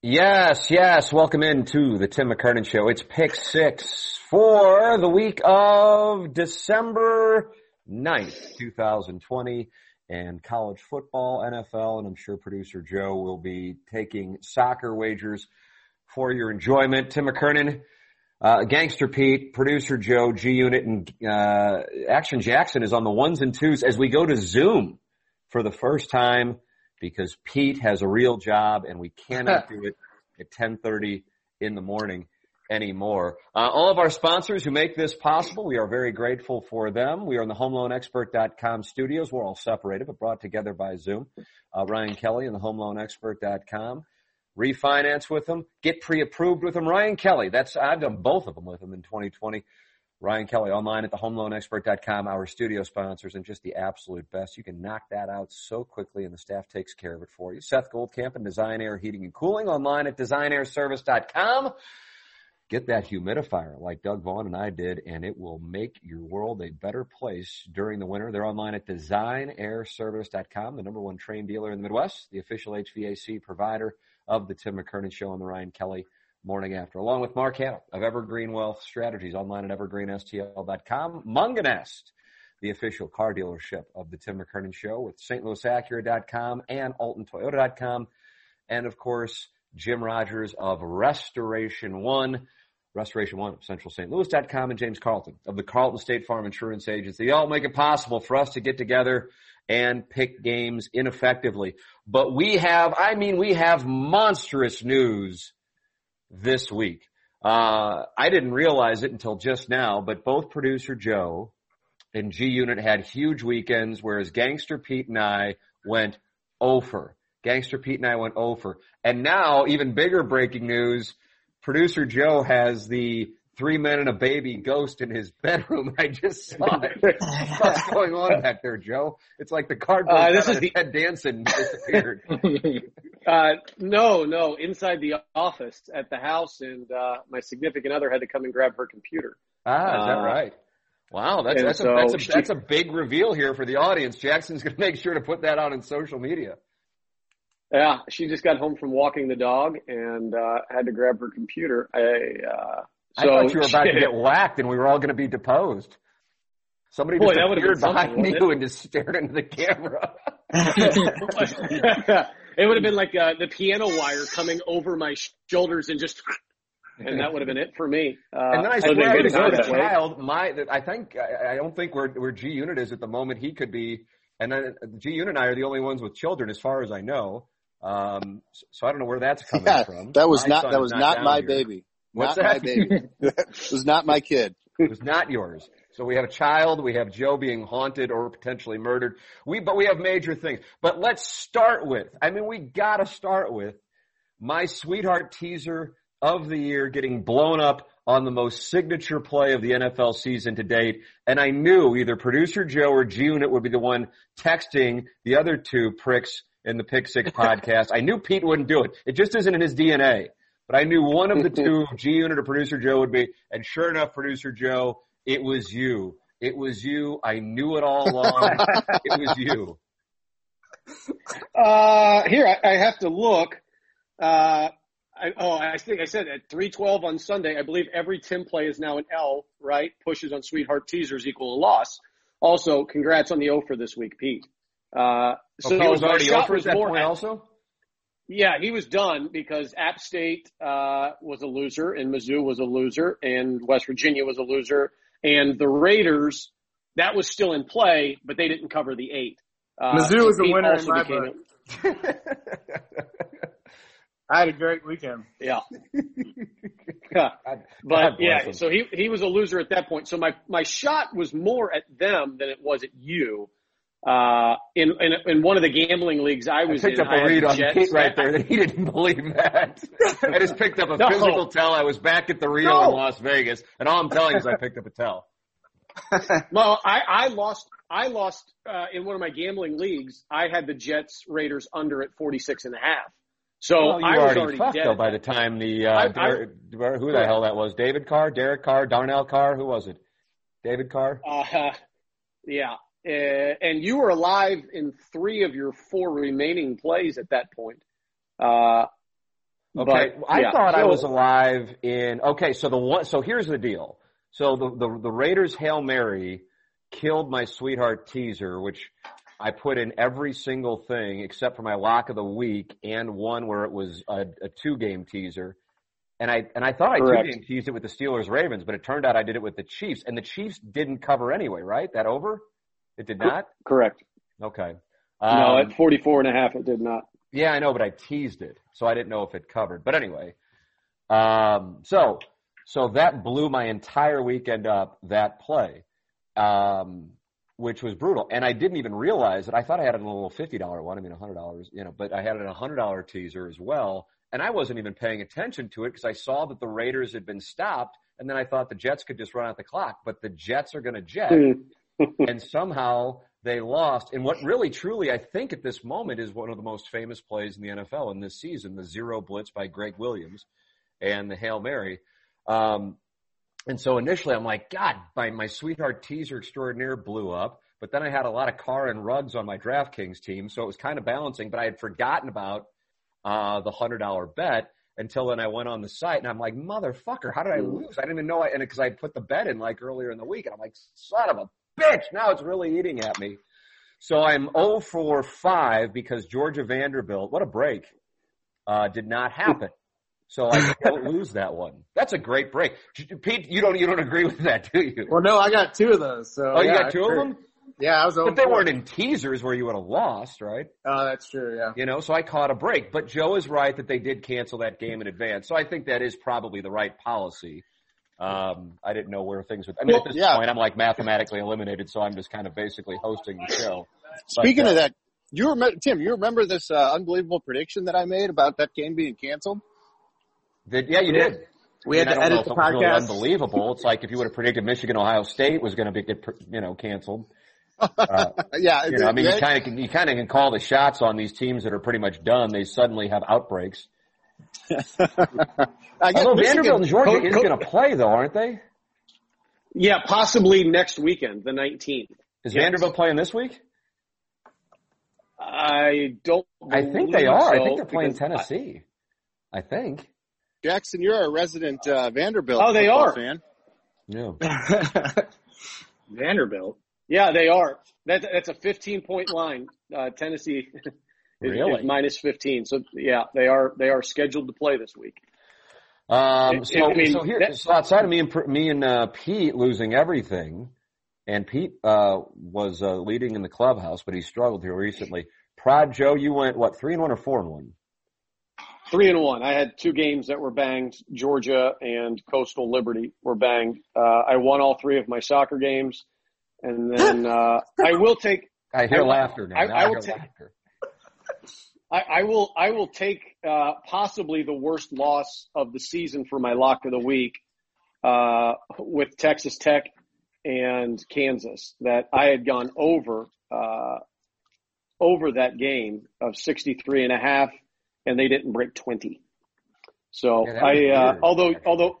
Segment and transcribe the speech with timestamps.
[0.00, 1.12] Yes, yes.
[1.12, 2.86] Welcome into the Tim McKernan Show.
[2.86, 7.50] It's pick six for the week of December
[7.90, 9.68] 9th, 2020
[10.08, 15.48] and college football, NFL, and I'm sure producer Joe will be taking soccer wagers
[16.14, 17.10] for your enjoyment.
[17.10, 17.80] Tim McKernan,
[18.40, 23.42] uh, Gangster Pete, producer Joe, G Unit, and uh, Action Jackson is on the ones
[23.42, 25.00] and twos as we go to Zoom
[25.48, 26.58] for the first time
[27.00, 29.96] because Pete has a real job and we cannot do it
[30.40, 31.22] at 10:30
[31.60, 32.26] in the morning
[32.70, 33.38] anymore.
[33.54, 37.26] Uh, all of our sponsors who make this possible, we are very grateful for them.
[37.26, 39.32] We are in the homeloanexpert.com studios.
[39.32, 41.26] We're all separated but brought together by Zoom.
[41.76, 44.04] Uh, Ryan Kelly and the homeloanexpert.com.
[44.58, 46.86] Refinance with them, get pre-approved with them.
[46.86, 49.62] Ryan Kelly, that's I've done both of them with them in 2020.
[50.20, 54.56] Ryan Kelly online at the homeloanexpert.com, our studio sponsors, and just the absolute best.
[54.56, 57.54] You can knock that out so quickly and the staff takes care of it for
[57.54, 57.60] you.
[57.60, 61.72] Seth Goldcamp and Design Air Heating and Cooling online at designairservice.com.
[62.68, 66.60] Get that humidifier like Doug Vaughn and I did, and it will make your world
[66.62, 68.30] a better place during the winter.
[68.30, 73.40] They're online at designairservice.com, the number one Trane dealer in the Midwest, the official HVAC
[73.40, 73.94] provider
[74.26, 76.04] of the Tim McKernan Show on the Ryan Kelly
[76.44, 81.22] morning after, along with Mark Hanna of Evergreen Wealth Strategies online at evergreenstl.com.
[81.26, 82.02] Mungenast,
[82.62, 88.08] the official car dealership of the Tim McKernan Show with stlouisacura.com and altontoyota.com.
[88.68, 92.48] And of course, Jim Rogers of Restoration One,
[92.94, 94.10] Restoration One of Central St.
[94.10, 97.26] Louis.com and James Carlton of the Carlton State Farm Insurance Agency.
[97.26, 99.30] They all make it possible for us to get together
[99.68, 101.74] and pick games ineffectively.
[102.06, 105.52] But we have, I mean, we have monstrous news
[106.30, 107.02] this week.
[107.44, 111.52] Uh, I didn't realize it until just now, but both producer Joe
[112.14, 115.54] and G Unit had huge weekends, whereas Gangster Pete and I
[115.86, 116.18] went
[116.60, 117.14] over.
[117.44, 118.78] Gangster Pete and I went over.
[119.04, 121.14] And now, even bigger breaking news,
[121.62, 125.94] producer Joe has the three men and a baby ghost in his bedroom.
[125.98, 126.98] I just saw it.
[127.60, 129.18] What's going on back there, Joe?
[129.38, 132.22] It's like the cardboard Uh, this is the- Ted Danson disappeared.
[133.26, 138.20] Uh, no, no, inside the office at the house, and uh, my significant other had
[138.20, 139.36] to come and grab her computer.
[139.66, 140.54] Ah, is that Uh, right?
[141.10, 143.76] Wow, that's that's, so a, that's, a, she- that's a big reveal here for the
[143.76, 144.16] audience.
[144.16, 146.56] Jackson's going to make sure to put that out on social media.
[147.72, 151.28] Yeah, she just got home from walking the dog and uh, had to grab her
[151.30, 151.88] computer.
[151.92, 152.80] I, uh,
[153.16, 155.14] I so thought you were about to get whacked and we were all going to
[155.14, 155.96] be deposed.
[156.90, 159.42] Somebody Boy, just that would've been appeared behind something, you and just stared into the
[159.42, 160.14] camera.
[162.58, 165.14] it would have been like uh, the piano wire coming over my
[165.46, 166.20] shoulders and just,
[166.98, 168.18] and that would have been it for me.
[168.36, 169.78] Uh, and then I so they swear, didn't as a way.
[169.78, 173.06] child, my I think I, I don't think where where G Unit is at the
[173.06, 173.40] moment.
[173.40, 174.02] He could be,
[174.40, 176.90] and then G Unit and I are the only ones with children, as far as
[176.90, 177.46] I know.
[177.80, 180.12] Um, so, so I don't know where that's coming Yeah, from.
[180.12, 181.46] that was My not that was not down my here.
[181.46, 181.84] baby.
[182.12, 182.62] What's not my that?
[182.62, 182.88] baby.
[183.20, 184.56] it was not my kid.
[184.80, 185.68] It was not yours.
[185.98, 189.16] So we have a child, we have Joe being haunted or potentially murdered.
[189.44, 190.60] We, but we have major things.
[190.80, 193.74] But let's start with, I mean, we gotta start with
[194.38, 199.60] my sweetheart teaser of the year getting blown up on the most signature play of
[199.60, 201.00] the NFL season to date.
[201.26, 204.06] And I knew either producer Joe or G Unit would be the one
[204.38, 207.88] texting the other two pricks in the Pick Six podcast.
[207.92, 208.92] I knew Pete wouldn't do it.
[209.04, 210.28] It just isn't in his DNA.
[210.68, 213.26] But I knew one of the two, G Unit or producer Joe would be.
[213.50, 216.16] And sure enough, producer Joe, it was you.
[216.40, 217.20] It was you.
[217.22, 218.56] I knew it all along.
[219.04, 219.78] it was you.
[221.54, 223.60] Uh, here I, I have to look.
[224.18, 224.70] Uh,
[225.20, 228.68] I, oh, I think I said at 312 on Sunday, I believe every Tim play
[228.68, 229.92] is now an L, right?
[230.02, 231.98] Pushes on Sweetheart teasers equal a loss.
[232.40, 234.46] Also, congrats on the O for this week, Pete.
[234.96, 237.44] Uh, so So he was already shot over was at that more point at- also?
[238.30, 242.64] Yeah, he was done because App State uh, was a loser, and Mizzou was a
[242.64, 244.92] loser, and West Virginia was a loser,
[245.22, 246.50] and the Raiders
[246.96, 249.38] that was still in play, but they didn't cover the eight.
[249.80, 251.36] Uh, Mizzou was the winner in my book.
[254.30, 255.24] I had a great weekend.
[255.40, 255.60] Yeah.
[257.14, 257.32] God-
[257.82, 260.06] But yeah, so he he was a loser at that point.
[260.08, 263.48] So my my shot was more at them than it was at you.
[264.06, 267.12] Uh, in, in in one of the gambling leagues I I was picked in, up
[267.12, 267.74] I a had read the on Jets.
[267.74, 269.82] Pete right there that he didn't believe that.
[270.22, 271.08] I just picked up a No.
[271.08, 271.72] physical tell.
[271.74, 272.84] I was back at the Rio No.
[272.84, 275.26] in Las Vegas, and all I'm telling you is I picked up a tell.
[276.52, 277.66] Well, I, I lost.
[277.90, 280.22] I lost uh, in one of my gambling leagues.
[280.30, 283.10] I had the Jets Raiders under at 46 and a half.
[283.60, 284.86] So well, you I was already, already fucked dead.
[284.86, 286.50] though by the time the uh, I- I- Derek,
[287.00, 287.74] who the hell that was?
[287.74, 289.96] David Carr, Derek Carr, Darnell Carr, who was it?
[290.62, 291.20] David Carr.
[291.28, 291.42] Uh,
[292.46, 292.74] yeah.
[293.08, 297.82] Uh, and you were alive in three of your four remaining plays at that point.
[298.38, 298.86] Uh,
[299.76, 300.50] Okay, but, I yeah.
[300.50, 302.20] thought I was alive in.
[302.20, 303.04] Okay, so the one.
[303.04, 303.98] So here's the deal.
[304.30, 306.42] So the the, the Raiders hail mary
[306.90, 308.90] killed my sweetheart teaser, which
[309.38, 313.46] I put in every single thing except for my lock of the week and one
[313.46, 315.56] where it was a, a two game teaser.
[316.18, 318.74] And I and I thought I two game teased it with the Steelers Ravens, but
[318.74, 321.60] it turned out I did it with the Chiefs, and the Chiefs didn't cover anyway,
[321.60, 321.88] right?
[321.92, 322.40] That over?
[322.98, 323.46] It did not.
[323.64, 324.02] Correct.
[324.42, 324.74] Okay.
[325.22, 327.04] no, Um, at 44 and a half, it did not.
[327.32, 329.84] yeah, I know, but I teased it, so I didn't know if it covered.
[329.84, 330.34] But anyway,
[331.08, 332.18] um, so
[332.66, 334.98] so that blew my entire weekend up.
[335.04, 335.84] That play,
[336.36, 337.10] um,
[337.56, 339.54] which was brutal, and I didn't even realize it.
[339.54, 340.98] I thought I had it in a little fifty dollar one.
[340.98, 343.02] I mean, a hundred dollars, you know, but I had it in a hundred dollar
[343.02, 346.60] teaser as well, and I wasn't even paying attention to it because I saw that
[346.60, 349.56] the Raiders had been stopped, and then I thought the Jets could just run out
[349.56, 351.30] the clock, but the Jets are going to jet
[352.28, 354.12] and somehow they lost.
[354.12, 357.20] And what really, truly, I think at this moment is one of the most famous
[357.20, 360.44] plays in the NFL in this season, the zero blitz by Gregg Williams
[361.00, 362.00] and the Hail Mary.
[362.46, 362.96] Um,
[363.66, 367.60] and so initially I'm like, God, my, my sweetheart teaser extraordinaire blew up.
[367.80, 370.62] But then I had a lot of Carr and Ruggs on my DraftKings team, so
[370.62, 371.48] it was kind of balancing.
[371.50, 372.66] But I had forgotten about
[373.24, 376.56] uh, the hundred dollar bet until then I went on the site and I'm like,
[376.56, 377.96] motherfucker, how did I lose?
[377.98, 380.18] I didn't even know I, and because I put the bet in like earlier in
[380.18, 383.36] the week and I'm like, son of a bitch, now it's really eating at me.
[384.00, 387.84] So I'm 0 for 5 because Georgia Vanderbilt, what a break,
[388.66, 389.70] uh, did not happen.
[390.28, 391.84] So I don't lose that one.
[391.94, 392.74] That's a great break.
[393.22, 395.06] Pete, you don't, you don't agree with that, do you?
[395.08, 396.34] Well, no, I got two of those.
[396.34, 397.36] So Oh, you yeah, got two of them?
[397.80, 398.16] Yeah, I was.
[398.16, 400.66] But they weren't in teasers where you would have lost, right?
[400.84, 401.56] Oh, that's true.
[401.56, 401.72] Yeah.
[401.76, 402.90] You know, so I caught a break.
[402.92, 405.46] But Joe is right that they did cancel that game in advance.
[405.48, 407.64] So I think that is probably the right policy.
[408.18, 409.76] Um, I didn't know where things would.
[409.80, 410.36] I mean, Well, at this yeah.
[410.36, 413.86] point, I'm like mathematically eliminated, so I'm just kind of basically hosting the show.
[414.02, 414.94] But, Speaking uh, of that,
[415.30, 416.00] you remember Tim?
[416.00, 419.60] You remember this uh, unbelievable prediction that I made about that game being canceled?
[420.68, 421.40] did, yeah, you did.
[421.86, 423.00] We had I to don't know edit if the it was really podcast.
[423.02, 423.72] unbelievable.
[423.72, 426.24] It's like if you would have predicted Michigan Ohio State was going to be get
[426.50, 427.26] you know canceled.
[427.96, 430.58] Uh, yeah, you know, I mean, you kind of you kind of can call the
[430.58, 432.50] shots on these teams that are pretty much done.
[432.52, 433.86] They suddenly have outbreaks.
[434.70, 434.76] I
[436.12, 438.60] guess Although Michigan- Vanderbilt and Georgia Co- is co- going to play, though, aren't they?
[439.74, 442.10] Yeah, possibly next weekend, the 19th.
[442.44, 442.62] Is Yes.
[442.64, 443.60] Vanderbilt playing this week?
[445.38, 446.46] I don't.
[446.70, 447.54] I think they believe are.
[447.54, 448.82] I think they're playing because I- Tennessee.
[449.52, 450.08] I think.
[450.64, 452.60] Jackson, you're a resident uh, Vanderbilt.
[452.64, 453.14] Oh, they are.
[453.14, 453.40] fan.
[454.08, 454.32] Yeah.
[456.10, 456.78] Vanderbilt.
[457.08, 457.78] Yeah, they are.
[458.06, 459.68] That, that's a 15 point line.
[459.94, 460.68] Uh, Tennessee
[461.42, 461.80] is, Really?
[461.80, 462.64] is minus 15.
[462.64, 465.14] So yeah, they are they are scheduled to play this week.
[466.08, 469.06] Um, so, I mean, so here, that- so outside of me and me and uh,
[469.08, 470.70] Pete losing everything,
[471.26, 475.26] and Pete uh, was uh, leading in the clubhouse, but he struggled here recently.
[475.56, 477.72] Prod Joe, you went what three and one or four and one?
[478.90, 479.42] Three and one.
[479.42, 480.94] I had two games that were banged.
[481.12, 483.80] Georgia and Coastal Liberty were banged.
[483.94, 486.04] Uh, I won all three of my soccer games,
[486.62, 488.48] and then uh, I will take.
[488.72, 489.56] I hear I- laughter now.
[489.56, 490.52] I- Now I will take- laughter.
[491.90, 492.52] I, I will.
[492.56, 496.90] I will take uh, possibly the worst loss of the season for my lock of
[496.90, 497.38] the week
[498.04, 499.84] uh, with Texas Tech
[500.44, 501.74] and Kansas.
[501.80, 503.98] That I had gone over uh,
[505.00, 507.50] over that game of 63 and a half,
[508.04, 509.20] and they didn't break 20.
[510.10, 512.00] So Yeah, I, uh, although although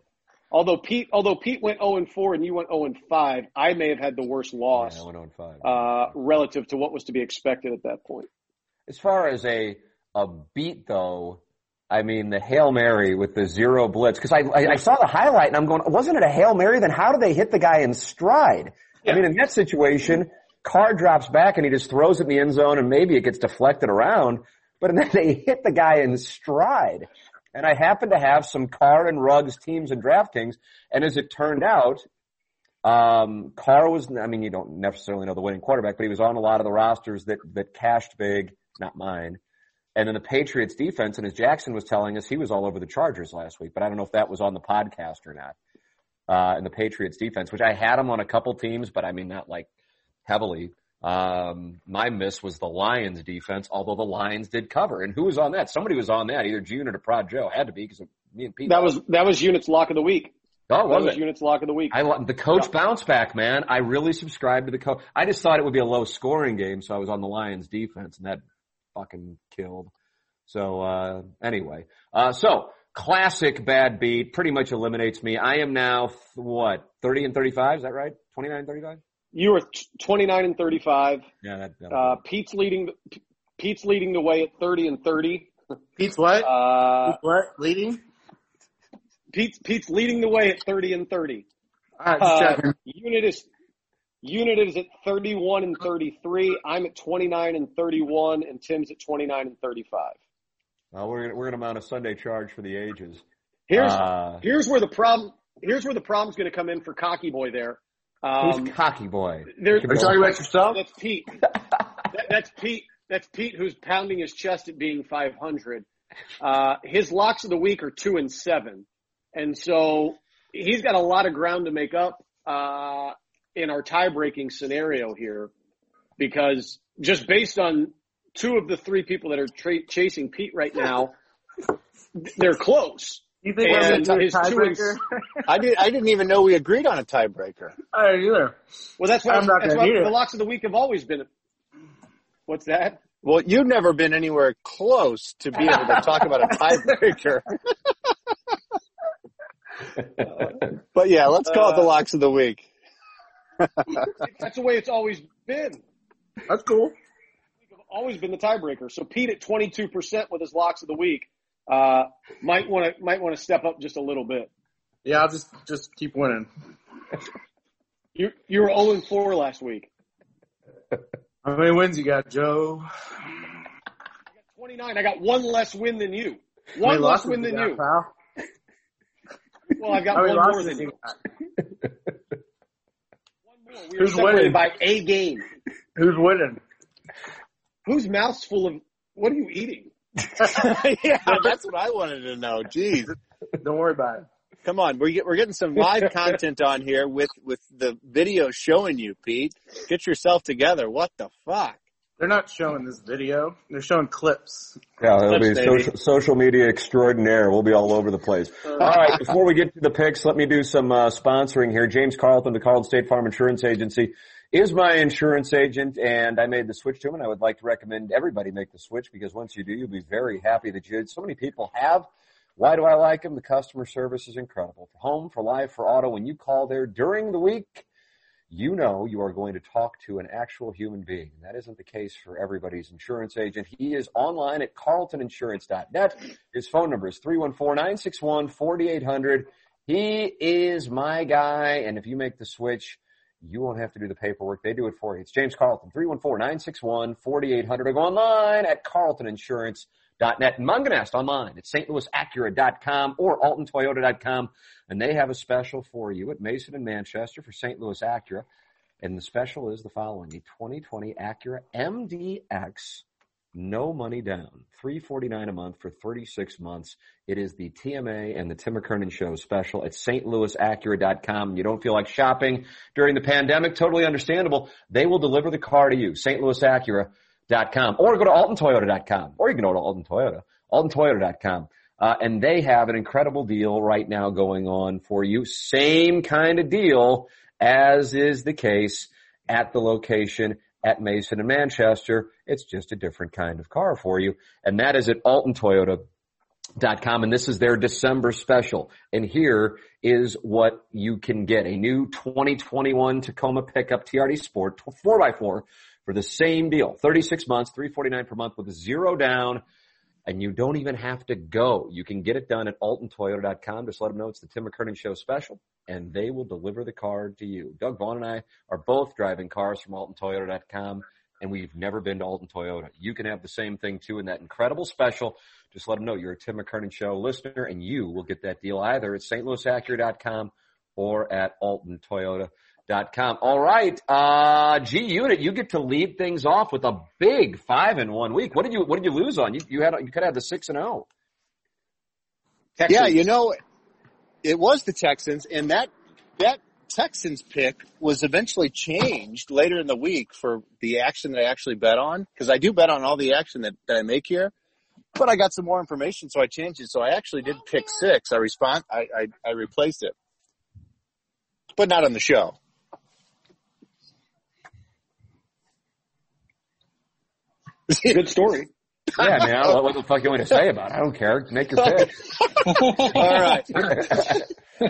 [0.50, 3.74] although Pete although Pete went 0 and 4 and you went 0 and 5, I
[3.74, 5.64] may have had the worst loss Yeah, I went on five.
[5.64, 8.28] uh, relative to what was to be expected at that point.
[8.88, 9.76] As far as a
[10.14, 11.42] a beat though,
[11.90, 15.06] I mean the hail mary with the zero blitz because I, I I saw the
[15.06, 16.80] highlight and I'm going, wasn't it a hail mary?
[16.80, 18.72] Then how do they hit the guy in stride?
[19.06, 20.30] I mean in that situation,
[20.62, 23.24] Carr drops back and he just throws it in the end zone and maybe it
[23.24, 24.40] gets deflected around,
[24.80, 27.06] but then they hit the guy in stride.
[27.54, 30.56] And I happen to have some Carr and Ruggs teams in DraftKings,
[30.92, 32.00] and as it turned out,
[32.84, 36.20] um, Carr was, I mean, you don't necessarily know the winning quarterback, but he was
[36.20, 39.38] on a lot of the rosters that, that cashed big, not mine.
[39.96, 42.78] And then the Patriots defense, and as Jackson was telling us, he was all over
[42.78, 45.34] the Chargers last week, but I don't know if that was on the podcast or
[45.34, 45.56] not.
[46.28, 49.12] Uh, and the Patriots defense, which I had him on a couple teams, but I
[49.12, 49.66] mean, not like
[50.24, 50.72] heavily.
[51.02, 55.02] Um, my miss was the Lions defense, although the Lions did cover.
[55.02, 55.70] And who was on that?
[55.70, 57.48] Somebody was on that, either June or Prod Joe.
[57.52, 58.02] Had to be because
[58.34, 58.68] me and Pete.
[58.70, 60.34] That was that was units lock of the week.
[60.70, 61.20] oh, That was was it?
[61.20, 61.92] units lock of the week.
[61.94, 63.64] I the coach bounce back, man.
[63.68, 65.00] I really subscribed to the coach.
[65.14, 67.28] I just thought it would be a low scoring game, so I was on the
[67.28, 68.40] Lions defense, and that
[68.98, 69.88] fucking killed.
[70.46, 75.36] So uh anyway, uh so classic bad beat pretty much eliminates me.
[75.36, 77.78] I am now th- what thirty and thirty five.
[77.78, 78.12] Is that right?
[78.34, 78.98] Twenty nine and thirty five.
[79.30, 81.20] You were t- 29 and 35.
[81.44, 81.92] Yeah, that.
[81.92, 82.16] Uh.
[82.24, 82.86] Pete's leading.
[82.86, 83.20] the-
[83.58, 85.50] Pete's leading the way at 30 and 30.
[85.98, 86.42] Pete's what?
[86.44, 87.44] Uh, Pete's what?
[87.58, 88.00] Leading?
[89.34, 91.44] Pete's Pete's leading the way at 30 and 30.
[92.00, 93.44] All right, Uh, unit is
[94.20, 96.58] unit is at 31 and 33.
[96.64, 100.00] I'm at 29 and 31, and Tim's at 29 and 35.
[100.90, 103.16] Well, we're we're gonna mount a Sunday charge for the ages.
[103.66, 105.32] Here's Uh, here's where the problem
[105.62, 107.78] here's where the problem's going to come in for cocky boy there.
[108.22, 109.44] who's Um, cocky boy?
[109.60, 110.76] there's Are you talking about yourself?
[110.76, 111.28] that's Pete.
[112.10, 112.84] That, that's Pete.
[113.10, 115.84] That's Pete who's pounding his chest at being 500.
[116.40, 118.86] Uh, his locks of the week are two and seven,
[119.34, 120.14] and so
[120.54, 123.10] he's got a lot of ground to make up uh,
[123.54, 125.50] in our tie-breaking scenario here,
[126.16, 127.92] because just based on
[128.34, 131.14] two of the three people that are tra- chasing Pete right now,
[132.36, 133.20] they're close.
[133.42, 134.96] You think And we're his a two tiebreaker?
[135.46, 135.76] I did.
[135.78, 137.72] I didn't even know we agreed on a tiebreaker.
[137.94, 138.56] I don't either.
[138.98, 140.74] Well, that's what, I'm not that's gonna what need the locks of the week have
[140.74, 141.24] always been.
[142.46, 143.00] What's that?
[143.22, 147.40] Well, you've never been anywhere close to be able to talk about a tiebreaker.
[150.94, 152.72] but yeah, let's call it the uh, locks of the week.
[154.38, 155.82] That's the way it's always been.
[156.48, 156.92] That's cool.
[157.90, 158.90] always been the tiebreaker.
[158.90, 161.22] So Pete at 22% with his locks of the week,
[161.70, 162.04] uh,
[162.42, 164.50] might want to, might want to step up just a little bit.
[165.04, 166.46] Yeah, I'll just just keep winning.
[168.14, 169.90] You, you were 0 and 4 last week.
[171.44, 172.82] How many wins you got, Joe?
[172.82, 174.98] I got 29.
[174.98, 176.36] I got one less win than you.
[176.76, 177.76] One less win than got, you.
[177.76, 178.14] pal?
[179.80, 180.92] Well, I've got one more than you
[181.58, 181.64] you.
[183.78, 183.88] got?
[183.88, 183.88] One more.
[183.92, 184.52] We Who's separated winning?
[184.52, 185.38] by a game.
[185.96, 186.60] Who's winning?
[187.86, 188.74] Whose mouth's full of,
[189.14, 189.90] what are you eating?
[191.04, 192.62] yeah, that's what I wanted to know.
[192.62, 193.06] Jeez.
[193.64, 194.24] Don't worry about it.
[194.64, 198.50] Come on, we're get, we're getting some live content on here with with the video
[198.50, 199.52] showing you, Pete.
[199.88, 200.90] Get yourself together.
[200.90, 201.78] What the fuck?
[202.18, 203.56] They're not showing this video.
[203.70, 204.76] They're showing clips.
[205.00, 205.82] Yeah, it'll be Clips, baby.
[205.82, 207.48] social, social media extraordinaire.
[207.48, 208.50] We'll be all over the place.
[208.66, 211.86] All right, before we get to the picks, let me do some uh, sponsoring here.
[211.86, 214.14] James Carlton, the Carlton State Farm Insurance Agency,
[214.50, 217.58] is my insurance agent, and I made the switch to him, and I would like
[217.58, 220.88] to recommend everybody make the switch because once you do, you'll be very happy that
[220.88, 221.08] you did.
[221.08, 222.04] So many people have.
[222.56, 223.36] Why do I like them?
[223.36, 224.88] The customer service is incredible.
[224.92, 227.84] For home, for life, for auto, when you call there during the week,
[228.50, 231.30] you know you are going to talk to an actual human being.
[231.36, 233.68] And that isn't the case for everybody's insurance agent.
[233.68, 236.16] He is online at carltoninsurance.net.
[236.54, 239.44] His phone number is 314-961-4800.
[239.86, 242.98] He is my guy, and if you make the switch,
[243.40, 244.62] you won't have to do the paperwork.
[244.62, 245.22] They do it for you.
[245.22, 247.70] It's James Carlton, 314-961-4800.
[247.70, 249.86] Or go online at carltoninsurance.net.
[250.20, 254.50] And Mungenast online at stlouisacura.com or altontoyota.com.
[254.88, 257.78] And they have a special for you at Mason and Manchester for St.
[257.78, 258.44] Louis Acura.
[259.00, 260.30] And the special is the following.
[260.34, 263.02] A 2020 Acura MDX,
[263.54, 264.64] no money down.
[264.80, 266.96] 349 a month for 36 months.
[267.28, 271.56] It is the TMA and the Tim McKernan Show special at stlouisacura.com.
[271.56, 272.64] You don't feel like shopping
[272.96, 273.76] during the pandemic?
[273.76, 274.68] Totally understandable.
[274.90, 276.12] They will deliver the car to you.
[277.48, 280.42] stlouisacura.com or go to altontoyota.com or you can go to Alton Toyota.
[280.72, 281.68] altontoyota.com.
[281.98, 285.44] Uh, and they have an incredible deal right now going on for you.
[285.44, 287.28] Same kind of deal
[287.60, 289.08] as is the case
[289.48, 292.28] at the location at Mason and Manchester.
[292.46, 294.34] It's just a different kind of car for you.
[294.64, 297.24] And that is at altontoyota.com.
[297.24, 298.92] And this is their December special.
[299.12, 301.66] And here is what you can get.
[301.66, 305.62] A new 2021 Tacoma pickup TRD Sport 4x4
[306.08, 306.96] for the same deal.
[307.02, 309.60] 36 months, 349 per month with zero down
[310.26, 311.86] and you don't even have to go.
[311.92, 313.84] You can get it done at altontoyota.com.
[313.84, 316.92] Just let them know it's the Tim McKernan Show special, and they will deliver the
[316.92, 317.74] car to you.
[317.78, 321.02] Doug Vaughn and I are both driving cars from altontoyota.com,
[321.42, 322.88] and we've never been to Alton Toyota.
[322.98, 325.36] You can have the same thing too in that incredible special.
[325.74, 328.62] Just let them know you're a Tim McKernan Show listener, and you will get that
[328.62, 330.52] deal either at stlouisacura.com
[330.98, 333.38] or at altontoyota.com.
[333.40, 337.98] All right, uh, G Unit, you get to lead things off with a big five
[337.98, 338.56] in one week.
[338.56, 339.54] What did you What did you lose on?
[339.54, 340.82] You you had you could have the six and oh.
[340.82, 341.06] zero.
[342.76, 343.00] Texans.
[343.00, 343.54] Yeah, you know,
[344.42, 345.88] it was the Texans, and that
[346.40, 351.44] that Texans pick was eventually changed later in the week for the action that I
[351.44, 354.24] actually bet on because I do bet on all the action that, that I make
[354.26, 354.52] here.
[355.14, 356.90] But I got some more information, so I changed it.
[356.90, 358.32] So I actually did pick six.
[358.32, 358.84] I respond.
[358.90, 360.14] I I, I replaced it,
[361.78, 362.58] but not on the show.
[368.02, 368.68] Good story.
[369.18, 369.56] Yeah, man.
[369.56, 370.94] I don't what the fuck you want to say about it.
[370.96, 371.46] I don't care.
[371.50, 372.10] Make your pick.
[373.14, 373.64] All right.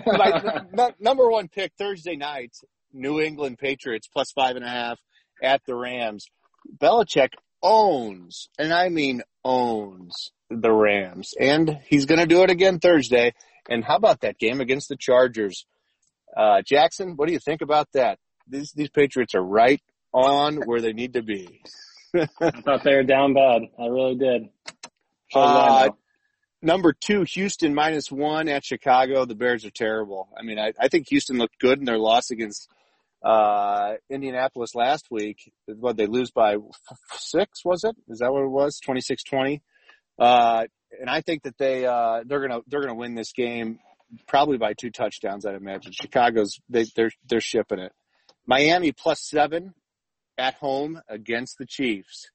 [0.06, 2.56] My n- number one pick Thursday night,
[2.92, 4.98] New England Patriots plus five and a half
[5.40, 6.26] at the Rams.
[6.76, 7.28] Belichick
[7.62, 13.34] owns, and I mean owns the Rams, and he's going to do it again Thursday.
[13.68, 15.64] And how about that game against the Chargers?
[16.38, 18.18] Uh, Jackson, what do you think about that?
[18.46, 21.60] These these Patriots are right on where they need to be.
[22.14, 23.62] I thought they were down bad.
[23.78, 24.48] I really did.
[25.34, 25.90] Uh,
[26.62, 29.24] number two, Houston minus one at Chicago.
[29.24, 30.28] The Bears are terrible.
[30.38, 32.68] I mean, I, I think Houston looked good in their loss against
[33.22, 35.52] uh, Indianapolis last week.
[35.66, 36.56] What they lose by
[37.16, 37.96] six, was it?
[38.08, 38.80] Is that what it was?
[38.86, 39.60] 26-20?
[40.18, 40.64] Uh,
[40.98, 43.78] and I think that they uh, they're gonna they're gonna win this game
[44.26, 45.46] probably by two touchdowns.
[45.46, 47.92] I'd imagine Chicago's they they're they're shipping it.
[48.46, 49.74] Miami plus seven
[50.36, 52.30] at home against the Chiefs.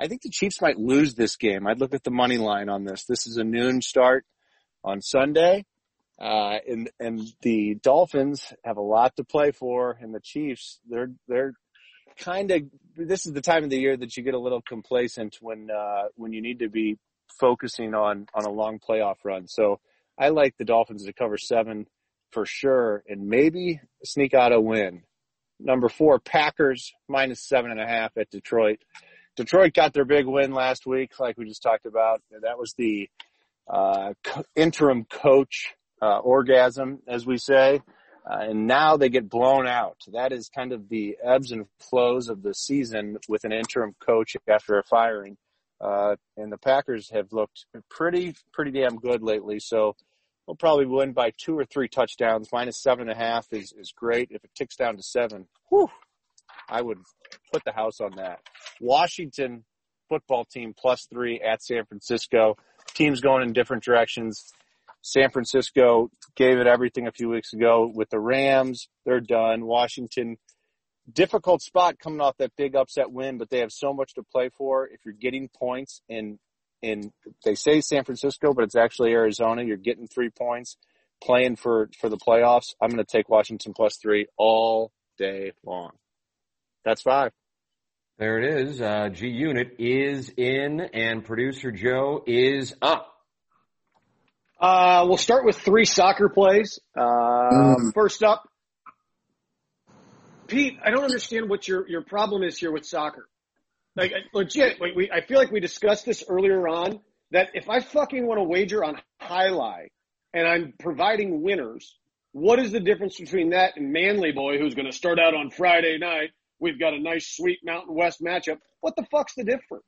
[0.00, 1.66] I think the Chiefs might lose this game.
[1.66, 3.04] I'd look at the money line on this.
[3.04, 4.24] This is a noon start
[4.82, 5.66] on Sunday.
[6.20, 11.10] Uh, and, and the Dolphins have a lot to play for and the Chiefs, they're,
[11.28, 11.54] they're
[12.18, 12.62] kind of,
[12.94, 16.04] this is the time of the year that you get a little complacent when, uh,
[16.16, 16.98] when you need to be
[17.38, 19.48] focusing on, on a long playoff run.
[19.48, 19.80] So
[20.20, 21.86] I like the Dolphins to cover seven
[22.32, 25.02] for sure and maybe sneak out a win.
[25.58, 28.80] Number four, Packers minus seven and a half at Detroit.
[29.36, 32.20] Detroit got their big win last week, like we just talked about.
[32.42, 33.08] That was the
[33.66, 34.12] uh,
[34.54, 37.80] interim coach uh, orgasm, as we say.
[38.30, 39.96] Uh, and now they get blown out.
[40.12, 44.36] That is kind of the ebbs and flows of the season with an interim coach
[44.46, 45.38] after a firing.
[45.80, 49.58] Uh, and the Packers have looked pretty, pretty damn good lately.
[49.60, 49.96] So
[50.50, 52.48] we'll probably win by two or three touchdowns.
[52.52, 54.32] Minus seven and a half is, is great.
[54.32, 55.88] If it ticks down to seven, whew,
[56.68, 56.98] I would
[57.52, 58.40] put the house on that.
[58.80, 59.64] Washington
[60.08, 62.56] football team plus three at San Francisco.
[62.94, 64.52] Teams going in different directions.
[65.02, 68.88] San Francisco gave it everything a few weeks ago with the Rams.
[69.06, 69.66] They're done.
[69.66, 70.36] Washington,
[71.12, 74.50] difficult spot coming off that big upset win, but they have so much to play
[74.58, 74.88] for.
[74.88, 76.40] If you're getting points in,
[76.82, 77.12] in,
[77.44, 79.62] they say San Francisco, but it's actually Arizona.
[79.62, 80.76] You're getting three points
[81.22, 82.74] playing for, for the playoffs.
[82.80, 85.92] I'm going to take Washington plus three all day long.
[86.84, 87.32] That's five.
[88.18, 88.82] There it is.
[88.82, 93.14] Uh, G Unit is in, and producer Joe is up.
[94.60, 96.78] Uh, we'll start with three soccer plays.
[96.94, 98.46] Uh, First up,
[100.48, 100.78] Pete.
[100.84, 103.26] I don't understand what your your problem is here with soccer.
[103.96, 107.00] Like legit, we, we I feel like we discussed this earlier on.
[107.32, 109.92] That if I fucking want to wager on highlight
[110.34, 111.96] and I'm providing winners,
[112.32, 115.50] what is the difference between that and Manly Boy, who's going to start out on
[115.50, 116.30] Friday night?
[116.58, 118.58] We've got a nice, sweet Mountain West matchup.
[118.80, 119.84] What the fuck's the difference?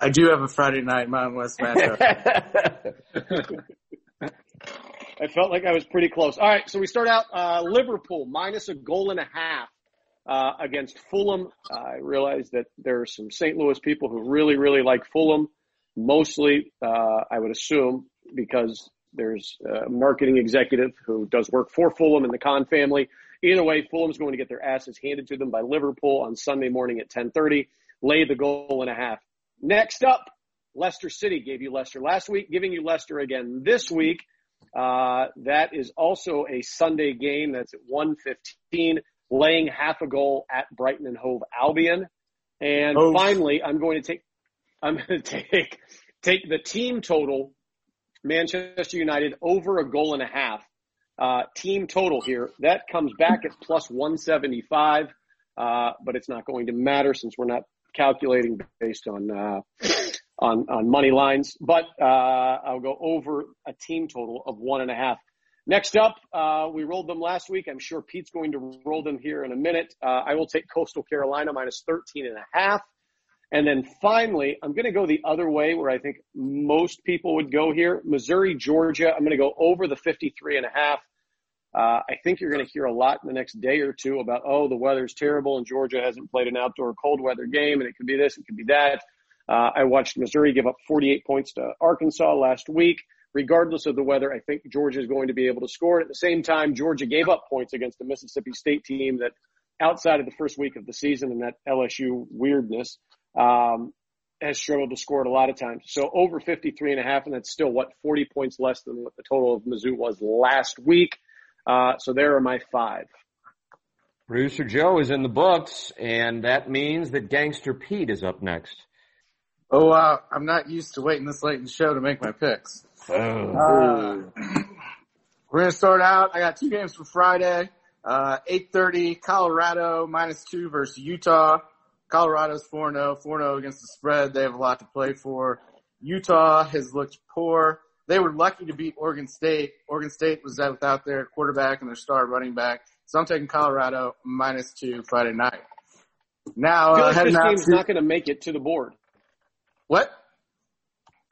[0.00, 2.00] I do have a Friday night Mountain West matchup.
[5.20, 6.38] I felt like I was pretty close.
[6.38, 9.68] All right, so we start out uh, Liverpool minus a goal and a half
[10.26, 11.48] uh, against Fulham.
[11.70, 13.56] I realize that there are some St.
[13.56, 15.48] Louis people who really, really like Fulham.
[15.96, 22.24] Mostly, uh, I would assume, because there's a marketing executive who does work for Fulham
[22.24, 23.08] and the Khan family.
[23.42, 26.68] Either way, Fulham's going to get their asses handed to them by Liverpool on Sunday
[26.68, 27.68] morning at 10:30.
[28.02, 29.18] Lay the goal and a half.
[29.60, 30.24] Next up,
[30.74, 34.24] Leicester City gave you Leicester last week, giving you Leicester again this week.
[34.74, 37.52] Uh, that is also a Sunday game.
[37.52, 38.98] That's at 115,
[39.30, 42.06] laying half a goal at Brighton and Hove Albion.
[42.60, 43.14] And Hove.
[43.14, 44.22] finally, I'm going to take,
[44.82, 45.78] I'm going to take,
[46.22, 47.52] take the team total,
[48.22, 50.62] Manchester United over a goal and a half.
[51.16, 52.50] Uh, team total here.
[52.60, 55.06] That comes back at plus 175.
[55.56, 57.62] Uh, but it's not going to matter since we're not
[57.94, 59.60] calculating based on, uh,
[60.38, 64.90] on, on money lines, but, uh, I'll go over a team total of one and
[64.90, 65.18] a half.
[65.66, 67.66] Next up, uh, we rolled them last week.
[67.70, 69.94] I'm sure Pete's going to roll them here in a minute.
[70.02, 72.82] Uh, I will take Coastal Carolina minus 13 and a half.
[73.50, 77.36] And then finally, I'm going to go the other way where I think most people
[77.36, 78.02] would go here.
[78.04, 79.12] Missouri, Georgia.
[79.12, 81.00] I'm going to go over the 53 and a half.
[81.74, 84.20] Uh, I think you're going to hear a lot in the next day or two
[84.20, 87.88] about, oh, the weather's terrible and Georgia hasn't played an outdoor cold weather game and
[87.88, 89.00] it could be this, it could be that.
[89.48, 92.98] Uh, I watched Missouri give up 48 points to Arkansas last week.
[93.34, 96.00] Regardless of the weather, I think Georgia is going to be able to score.
[96.00, 99.32] At the same time, Georgia gave up points against the Mississippi State team that
[99.80, 102.98] outside of the first week of the season and that LSU weirdness,
[103.38, 103.92] um,
[104.40, 105.84] has struggled to score it a lot of times.
[105.86, 109.14] So over 53 and a half, and that's still what 40 points less than what
[109.16, 111.16] the total of Mizzou was last week.
[111.66, 113.06] Uh, so there are my five.
[114.26, 118.76] Producer Joe is in the books, and that means that Gangster Pete is up next.
[119.70, 122.32] Oh wow, I'm not used to waiting this late in the show to make my
[122.32, 122.86] picks.
[123.08, 123.14] Oh.
[123.14, 124.62] Uh,
[125.50, 126.34] we're gonna start out.
[126.34, 127.68] I got two games for Friday.
[128.04, 131.58] Uh, 8:30, Colorado minus two versus Utah.
[132.08, 134.34] Colorado's 4-0, 4-0 against the spread.
[134.34, 135.60] They have a lot to play for.
[136.00, 137.80] Utah has looked poor.
[138.06, 139.72] They were lucky to beat Oregon State.
[139.88, 142.82] Oregon State was without their quarterback and their star running back.
[143.06, 145.60] So I'm taking Colorado minus two Friday night.
[146.54, 148.42] Now, I feel uh, like heading this out game's to- not going to make it
[148.42, 148.92] to the board.
[149.86, 150.10] what?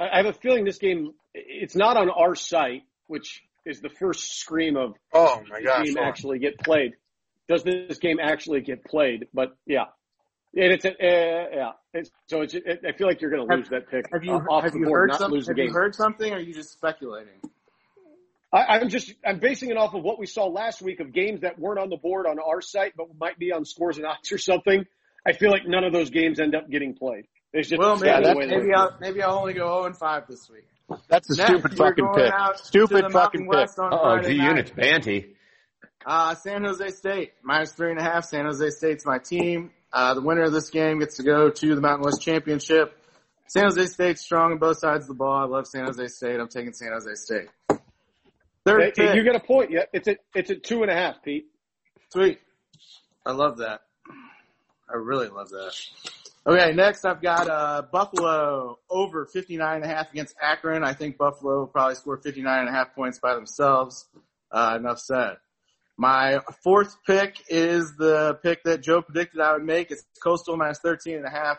[0.00, 3.88] I I have a feeling this game, it's not on our site, which is the
[3.88, 5.84] first scream of Oh my gosh.
[5.84, 6.08] game hold on.
[6.08, 6.92] actually get played.
[7.48, 9.26] Does this game actually get played?
[9.34, 9.86] But yeah.
[10.54, 10.94] And it's a, uh,
[11.54, 11.70] yeah.
[11.94, 14.32] It's, so it's, it, I feel like you're going to lose that pick Have you,
[14.32, 15.34] off have the you board, heard something?
[15.36, 17.40] lose the Have you heard something or are you just speculating?
[18.52, 21.40] I, I'm just, I'm basing it off of what we saw last week of games
[21.40, 24.30] that weren't on the board on our site, but might be on scores and odds
[24.30, 24.84] or something.
[25.26, 27.26] I feel like none of those games end up getting played.
[27.54, 28.74] It's just Well, maybe, the maybe.
[28.74, 30.66] I'll, maybe I'll only go 0 and 5 this week.
[31.08, 32.56] That's a Next, stupid we're fucking going pick.
[32.58, 33.48] Stupid fucking Mountain pick.
[33.50, 34.48] West on Oh, Friday G night.
[34.48, 35.36] Unit's Banty.
[36.04, 38.24] Uh, San Jose State, minus three and a half.
[38.24, 39.70] San Jose State's my team.
[39.92, 42.96] Uh, the winner of this game gets to go to the Mountain West Championship.
[43.46, 45.36] San Jose State's strong on both sides of the ball.
[45.42, 46.40] I love San Jose State.
[46.40, 47.48] I'm taking San Jose State.
[48.64, 49.14] Third Hey, pick.
[49.14, 49.70] you got a point.
[49.70, 51.46] Yeah, it's at it's at two and a half, Pete.
[52.10, 52.38] Sweet.
[53.26, 53.82] I love that.
[54.88, 55.72] I really love that.
[56.44, 60.82] Okay, next I've got uh, Buffalo over 59 and a half against Akron.
[60.82, 64.08] I think Buffalo will probably score 59 and a half points by themselves.
[64.50, 65.36] Uh, enough said.
[65.96, 69.92] My fourth pick is the pick that Joe predicted I would make.
[69.92, 71.58] It's Coastal minus 13 and a half.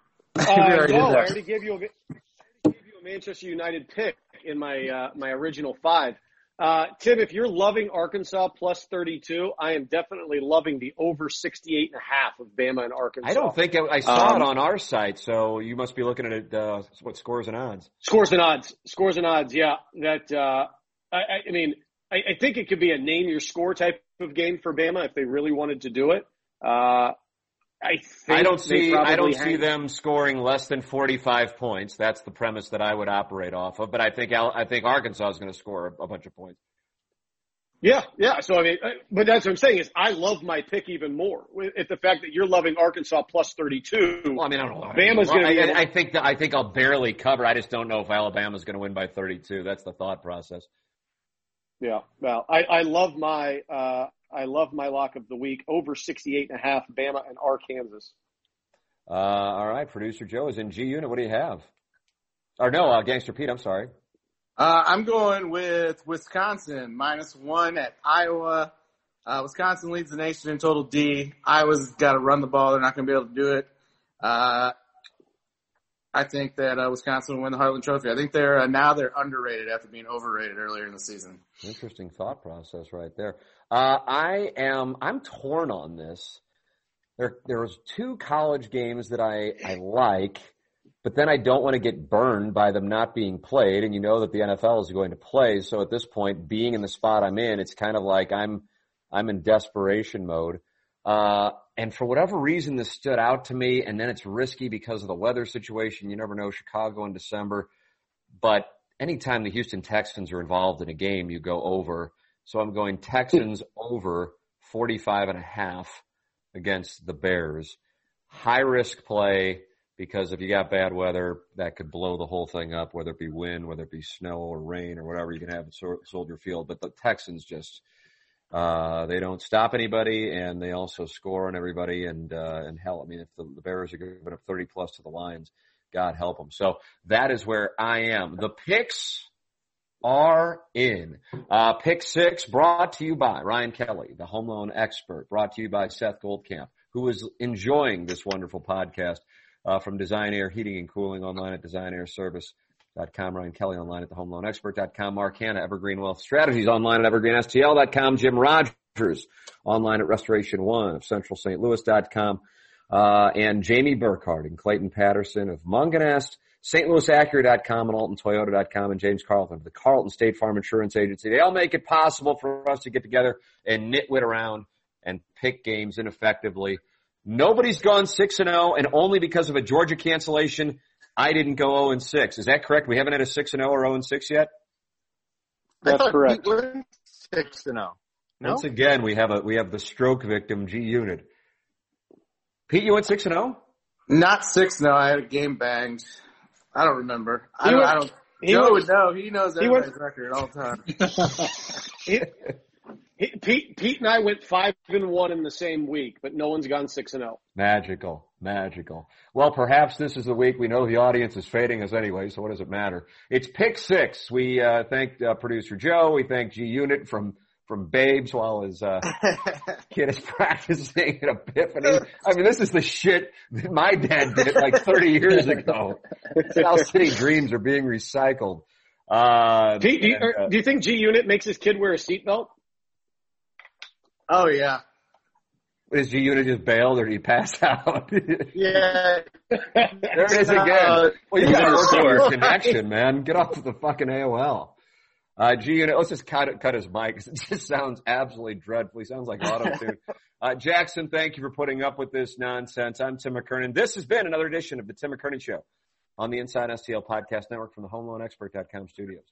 [0.90, 4.88] no, I already gave you a, I gave you a Manchester United pick in my,
[4.88, 6.16] uh, my original five.
[6.60, 11.92] Uh, Tim, if you're loving Arkansas plus 32, I am definitely loving the over 68
[11.94, 13.30] and a half of Bama and Arkansas.
[13.30, 16.04] I don't think I, I saw um, it on our site, so you must be
[16.04, 17.90] looking at it, uh, what scores and odds.
[18.02, 18.76] Scores and odds.
[18.86, 19.76] Scores and odds, yeah.
[20.02, 20.68] That, uh,
[21.14, 21.76] I, I mean,
[22.12, 25.06] I, I think it could be a name your score type of game for Bama
[25.06, 26.26] if they really wanted to do it.
[26.64, 27.12] Uh,
[27.82, 29.44] I I don't see I don't hang.
[29.46, 31.96] see them scoring less than 45 points.
[31.96, 33.90] That's the premise that I would operate off of.
[33.90, 36.60] But I think I think Arkansas is going to score a bunch of points.
[37.82, 38.42] Yeah, yeah.
[38.42, 41.16] So I mean, uh, but that's what I'm saying is I love my pick even
[41.16, 41.46] more.
[41.78, 44.24] At the fact that you're loving Arkansas plus 32.
[44.26, 44.88] Well, I mean, I don't know.
[44.88, 45.74] Bama's going to.
[45.74, 47.46] I, I think that I think I'll barely cover.
[47.46, 49.64] I just don't know if Alabama's going to win by 32.
[49.64, 50.64] That's the thought process.
[51.80, 52.00] Yeah.
[52.20, 56.50] Well, I I love my uh I love my lock of the week over 68
[56.52, 58.12] and a half, Bama and Arkansas.
[59.10, 61.10] Uh, all right, producer Joe is in G Unit.
[61.10, 61.62] What do you have?
[62.60, 63.50] Or no, uh, Gangster Pete.
[63.50, 63.88] I'm sorry.
[64.58, 68.74] Uh, I'm going with Wisconsin minus one at Iowa.
[69.26, 71.34] Uh, Wisconsin leads the nation in total D.
[71.46, 72.72] Iowa's got to run the ball.
[72.72, 73.68] They're not going to be able to do it.
[74.22, 74.74] Uh,
[76.20, 78.10] I think that uh, Wisconsin will win the Heartland Trophy.
[78.10, 81.40] I think they're uh, now they're underrated after being overrated earlier in the season.
[81.64, 83.38] Interesting thought process right there.
[83.72, 86.42] Uh, I am I'm torn on this.
[87.18, 90.40] There there's two college games that I I like,
[91.06, 93.86] but then I don't want to get burned by them not being played.
[93.86, 96.74] And you know that the NFL is going to play, so at this point, being
[96.74, 98.64] in the spot I'm in, it's kind of like I'm
[99.10, 100.60] I'm in desperation mode.
[101.06, 103.84] Uh, and for whatever reason, this stood out to me.
[103.84, 106.10] And then it's risky because of the weather situation.
[106.10, 107.70] You never know Chicago in December,
[108.42, 108.68] but
[109.00, 112.12] anytime the Houston Texans are involved in a game, you go over.
[112.46, 114.34] So I'm going Texans over
[114.72, 116.04] 45 and a half
[116.54, 117.78] against the Bears.
[118.28, 119.62] High risk play
[119.98, 123.20] because if you got bad weather, that could blow the whole thing up, whether it
[123.20, 125.74] be wind, whether it be snow or rain or whatever you can have at
[126.06, 126.68] Soldier Field.
[126.68, 127.82] But the Texans just,
[128.52, 132.06] uh, they don't stop anybody and they also score on everybody.
[132.06, 134.92] And, uh, and hell, I mean, if the, the Bears are giving up 30 plus
[134.94, 135.52] to the Lions,
[135.94, 136.52] God help them.
[136.52, 138.38] So that is where I am.
[138.38, 139.26] The picks
[140.04, 141.18] are in.
[141.50, 145.62] Uh, pick six brought to you by Ryan Kelly, the home loan expert, brought to
[145.62, 149.20] you by Seth Goldcamp, who is enjoying this wonderful podcast,
[149.66, 151.62] uh, from Design Air Heating and Cooling online at
[152.98, 158.38] designairservice.com, Ryan Kelly online at thehomeloanexpert.com, Mark Hanna, Evergreen Wealth Strategies online at evergreenstl.com, Jim
[158.38, 159.28] Rogers
[159.64, 161.60] online at Restoration One of Central St.
[161.60, 162.42] Louis.com,
[162.92, 169.58] uh, and Jamie Burkhardt and Clayton Patterson of Mungenast StLouisAcura.com and AltonToyota.com and James Carlton,
[169.58, 171.30] of the Carlton State Farm Insurance Agency.
[171.30, 174.66] They all make it possible for us to get together and nitwit around
[175.04, 176.80] and pick games ineffectively.
[177.24, 180.80] Nobody's gone 6 and 0 and only because of a Georgia cancellation,
[181.20, 182.38] I didn't go 0 and 6.
[182.38, 182.88] Is that correct?
[182.88, 184.48] We haven't had a 6 and 0 or 0 and 6 yet?
[185.84, 186.46] That's thought correct.
[186.46, 186.84] We were
[187.34, 187.98] six to zero.
[188.42, 191.26] No, Once again, we have a we have the stroke victim G Unit.
[192.70, 193.58] Pete, you went 6 and oh?
[194.10, 194.20] 0?
[194.20, 194.80] Not six.
[194.82, 196.04] No, I had a game banged.
[196.74, 197.50] I don't remember.
[197.60, 197.80] I He don't.
[197.80, 198.14] went- I don't.
[198.42, 199.14] he Joe went- would know.
[199.14, 200.84] He knows he went- everybody's record all the time.
[202.06, 202.22] He- he-
[203.80, 206.68] Pete, Pete and I went five and one in the same week, but no one's
[206.68, 207.26] gone six and oh.
[207.26, 207.40] zero.
[207.56, 209.08] Magical, magical.
[209.34, 210.58] Well, perhaps this is the week.
[210.60, 213.08] We know the audience is fading us anyway, so what does it matter?
[213.30, 214.30] It's pick six.
[214.30, 216.12] We uh, thank uh, producer Joe.
[216.14, 217.36] We thank G Unit from
[217.70, 219.00] from Babes while his uh,
[219.92, 222.00] kid is practicing at Epiphany.
[222.26, 226.00] I mean, this is the shit that my dad did like 30 years ago.
[226.52, 228.64] South City dreams are being recycled.
[229.08, 231.94] Uh, Pete, do you, and, uh, do you think G Unit makes his kid wear
[231.94, 232.48] a seatbelt?
[234.30, 234.80] Oh yeah.
[235.92, 238.10] is G Unit just bailed or did he pass out?
[238.54, 239.20] Yeah.
[239.50, 240.70] There it is again.
[240.70, 243.24] Uh, Well, you got to in work on your connection, man.
[243.24, 244.70] Get off the fucking AOL.
[245.38, 248.56] Uh, G Unit, let's just cut it, cut his mic 'cause it just sounds absolutely
[248.56, 249.00] dreadful.
[249.00, 249.98] He sounds like auto tune.
[250.42, 253.02] Uh, Jackson, thank you for putting up with this nonsense.
[253.02, 253.74] I'm Tim McKernan.
[253.74, 255.66] This has been another edition of the Tim McKernan Show
[256.18, 259.26] on the Inside STL Podcast Network from the HomeLoanExpert.com studios.